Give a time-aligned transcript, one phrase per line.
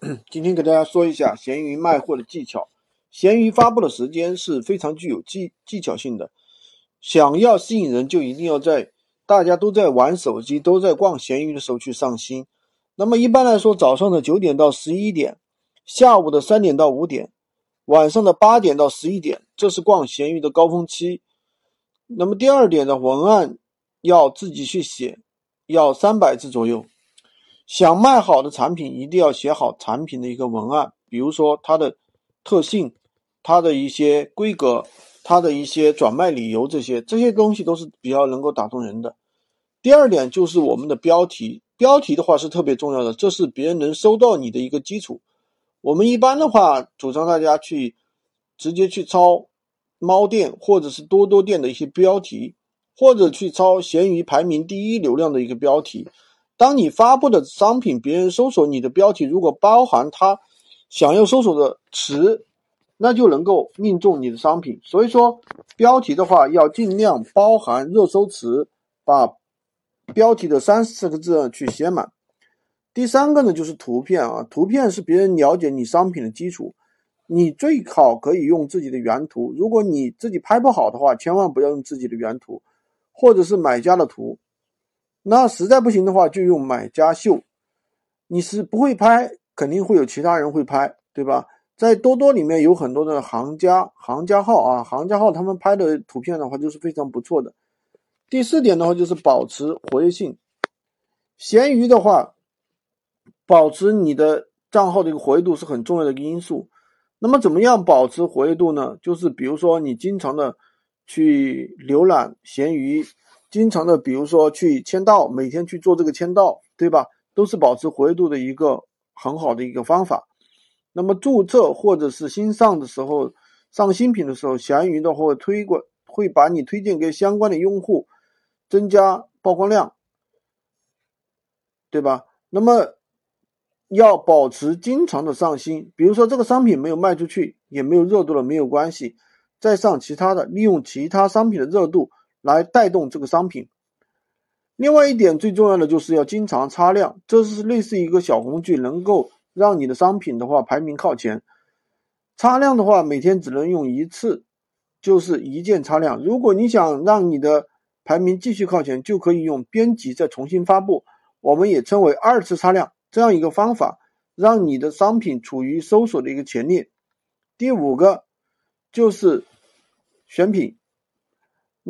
[0.30, 2.68] 今天给大家说一下闲鱼卖货的技巧。
[3.10, 6.30] 闲鱼发布的时间是非常具有技技巧性的。
[7.00, 8.92] 想要吸引人，就一定要在
[9.26, 12.46] 大家都在玩手机、都在逛闲鱼的时候去上新。
[12.94, 15.36] 那么一般来说，早上的九点到十一点，
[15.84, 17.32] 下午的三点到五点，
[17.86, 21.22] 晚上的八点到十一点，这是逛闲鱼的高峰期。
[22.06, 23.58] 那么第二点的文案
[24.02, 25.18] 要自己去写，
[25.66, 26.86] 要三百字左右。
[27.68, 31.98] 想卖好的产品，一定要写好产品的一个文案，比如说它的
[32.42, 32.94] 特性、
[33.42, 34.86] 它的一些规格、
[35.22, 39.16] 它的一些转卖理由，这些这些东西都是比较能够打动人的。
[39.82, 45.20] 第二点就是我们的标题，标题的话是特别重要的，这是别人能搜到你的一个基础。
[45.82, 47.94] 我们一般的话，主张大家去
[48.56, 49.44] 直接去抄
[49.98, 52.54] 猫店或者是多多店的一些标题，
[52.96, 56.08] 或者去抄闲鱼排名第一流量的一个标题。
[56.58, 60.38] 当你发布的商品，别人搜索你的标题，如果包含他
[60.90, 62.44] 想要搜索的词，
[62.96, 64.80] 那就能够命中你的商品。
[64.82, 65.40] 所以说，
[65.76, 68.68] 标题的话要尽量包含热搜词，
[69.04, 69.32] 把
[70.12, 72.10] 标题的三四个字去写满。
[72.92, 76.74] 第三个呢，就是图片啊，图片是别人了解你商品的基础，
[77.28, 79.54] 你最好可以用自己的原图。
[79.56, 82.60] 如果你自己拍不好的话，千万不要用自己的原图，
[83.12, 84.36] 或者是买家的图。
[85.28, 87.42] 那实在不行的话，就用买家秀。
[88.28, 91.46] 你是不会拍，肯定会有其他人会拍，对吧？
[91.76, 97.52] 在多多里面有很多的行家、行家号啊，行家号他们拍的图片的话，就是非常不错的。
[98.30, 100.38] 第四点的话，就是保持活跃性。
[101.36, 102.32] 闲鱼的话，
[103.46, 106.70] 保持你的账号的一个活跃度是很重要的一个因素。
[107.18, 108.96] 那么，怎么样保持活跃度呢？
[109.02, 110.56] 就是比如说，你经常的
[111.06, 113.04] 去浏览闲鱼。
[113.50, 117.06] 经常的，比如说去签到，每天去做这个签到，对吧？
[117.34, 120.28] 都是保持活跃度的一个很好的一个方法。
[120.92, 123.32] 那么注册或者是新上的时候，
[123.70, 128.08] 上新品的时候，闲鱼的话会推过会把你推荐给相关的用户，
[128.68, 129.94] 增加曝光量，
[131.90, 132.24] 对吧？
[132.50, 132.96] 那么
[133.88, 139.16] 要保持经常的上新，比如说这个商品没有卖出去，也没有热度了，没有关系，
[139.60, 142.10] 再上其他的，利用其他商品的热度。
[142.40, 143.68] 来带动这个商品。
[144.76, 151.42] 另外一点最重要的就是要经常擦亮，这是类似一个小工具，能够让你的商品的话排名靠前。
[152.36, 154.44] 擦亮的话，每天只能用一次，
[155.02, 156.22] 就是一键擦亮。
[156.22, 157.66] 如果你想让你的
[158.04, 161.04] 排名继续靠前，就可以用编辑再重新发布，
[161.40, 163.98] 我们也称为二次擦亮这样一个方法，
[164.36, 166.88] 让你的商品处于搜索的一个前列。
[167.58, 168.22] 第五个
[168.92, 169.42] 就是
[170.28, 170.77] 选品。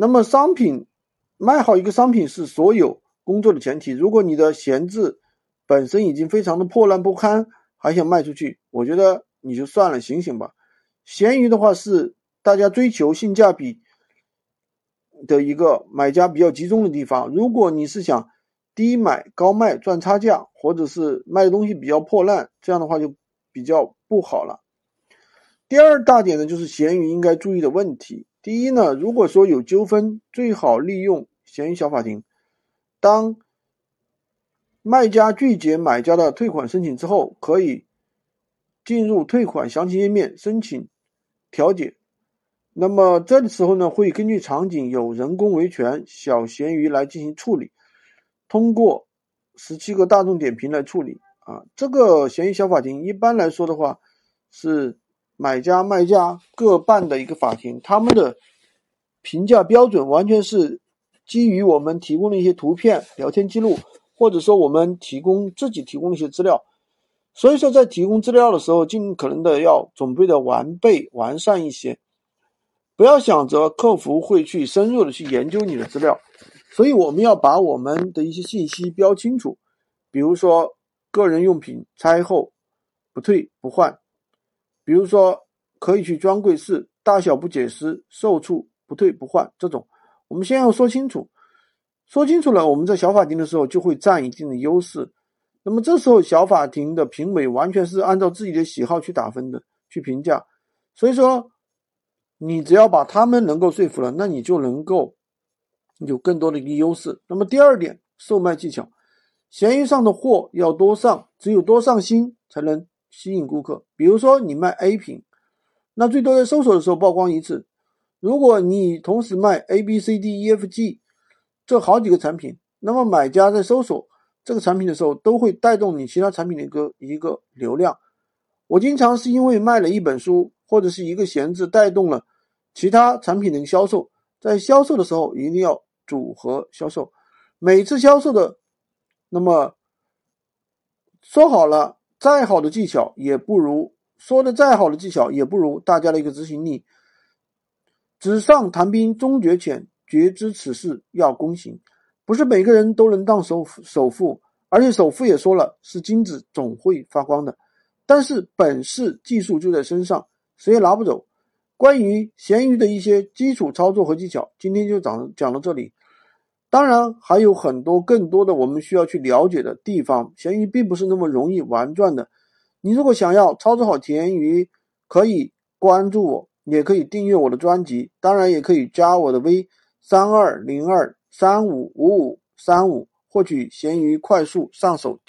[0.01, 0.87] 那么商品
[1.35, 3.91] 卖好一个商品是所有工作的前提。
[3.91, 5.19] 如果你的闲置
[5.67, 10.53] 本身已经非常的破烂不堪，还想卖出去，我觉得你就算了，醒醒吧。
[11.03, 13.81] 闲鱼的话是大家追求性价比
[15.27, 17.27] 的一个买家比较集中的地方。
[17.27, 18.29] 如果你是想
[18.73, 23.13] 低买高卖赚差价，或者是卖的东西比较破烂，这样的话就
[23.51, 24.63] 比较不好了。
[25.67, 28.27] 第二大点呢，就是闲鱼应该注意的问题。
[28.41, 32.23] 第一呢，如果说有纠纷，最好利用闲鱼小法庭。
[33.01, 33.35] 当
[34.81, 37.85] 卖家拒绝买家的退款申请之后，可以
[38.85, 40.87] 进入退款详情页面申请
[41.51, 41.97] 调解。
[42.71, 47.71] 那么这个时候呢，会根据场景有人工维权小闲鱼来进行处理，
[48.47, 49.05] 通过
[49.55, 51.19] 十七个大众点评来处理。
[51.39, 53.99] 啊，这个闲鱼小法庭一般来说的话
[54.49, 54.97] 是。
[55.41, 58.35] 买家卖家各办的一个法庭，他们的
[59.21, 60.81] 评价标准完全是
[61.25, 63.77] 基于我们提供的一些图片、聊天记录，
[64.15, 66.61] 或者说我们提供自己提供的一些资料。
[67.33, 71.97] 所以说，在提供资料的时候，尽可能的要准备的完备、完善一些，
[72.97, 76.19] 不要想着客服会去深入的去研究你的资料。
[76.75, 79.57] 所以，我们要把我们的一些信息标清楚，
[80.11, 80.75] 比如说
[81.11, 82.51] 个人用品拆后
[83.13, 83.97] 不退不换。
[84.89, 85.39] 比如说，
[85.77, 89.87] 可以去专柜试，大小不解释，售出不退不换这种，
[90.27, 91.29] 我们先要说清楚，
[92.07, 95.07] 说清楚了，我们在小法庭的时候就会占一定的优势。
[95.61, 100.43] 那么这时候小法庭的评委完全是按照自己的喜好去打分的，去评价。
[100.95, 101.51] 所以说，
[102.39, 105.15] 你只要把他们能够说服了，那你就能够
[105.99, 107.21] 有更多的一个优势。
[107.27, 108.89] 那么第二点，售卖技巧，
[109.51, 112.87] 闲鱼上的货要多上，只有多上新才能。
[113.09, 115.23] 吸引顾客，比如说你卖 A 品，
[115.93, 117.65] 那最多在搜索的时候曝光一次。
[118.19, 120.99] 如果你同时卖 A、B、C、D、E、F、G
[121.65, 124.07] 这好几个产品，那么买家在搜索
[124.43, 127.97] 这个产品的时候，都会带动你其他产品的一个一个流量。
[128.67, 132.25] 我经常是因为卖了一本书或者是一个闲置，带动了
[132.73, 134.11] 其他产品的销售。
[134.39, 137.11] 在销售的时候，一定要组合销售。
[137.57, 138.57] 每次销售的，
[139.29, 139.75] 那么
[141.21, 146.83] 说好了，再好的技巧也不如说的再好的技巧也不如大家的一个执行力。
[148.19, 151.79] 纸上谈兵终觉浅，绝知此事要躬行。
[152.25, 157.57] 不是每个人都能当首首富，而且首富也说了，是金子总会发光的。
[158.05, 160.27] 但是本事技术就在身上，
[160.57, 161.25] 谁也拿不走。
[161.77, 165.93] 关于闲鱼的一些基础操作和技巧，今天就讲讲到这里。
[166.69, 170.31] 当然还有很多更多的我们需要去了解的地方。
[170.37, 172.29] 闲鱼并不是那么容易玩转的。
[172.81, 174.69] 你如果想要操作好闲鱼，
[175.07, 179.67] 可以关注我，也可以订阅我的专辑，当然也可以加我的微
[180.01, 185.19] 三二零二三五五五三五，获取闲鱼快速上手。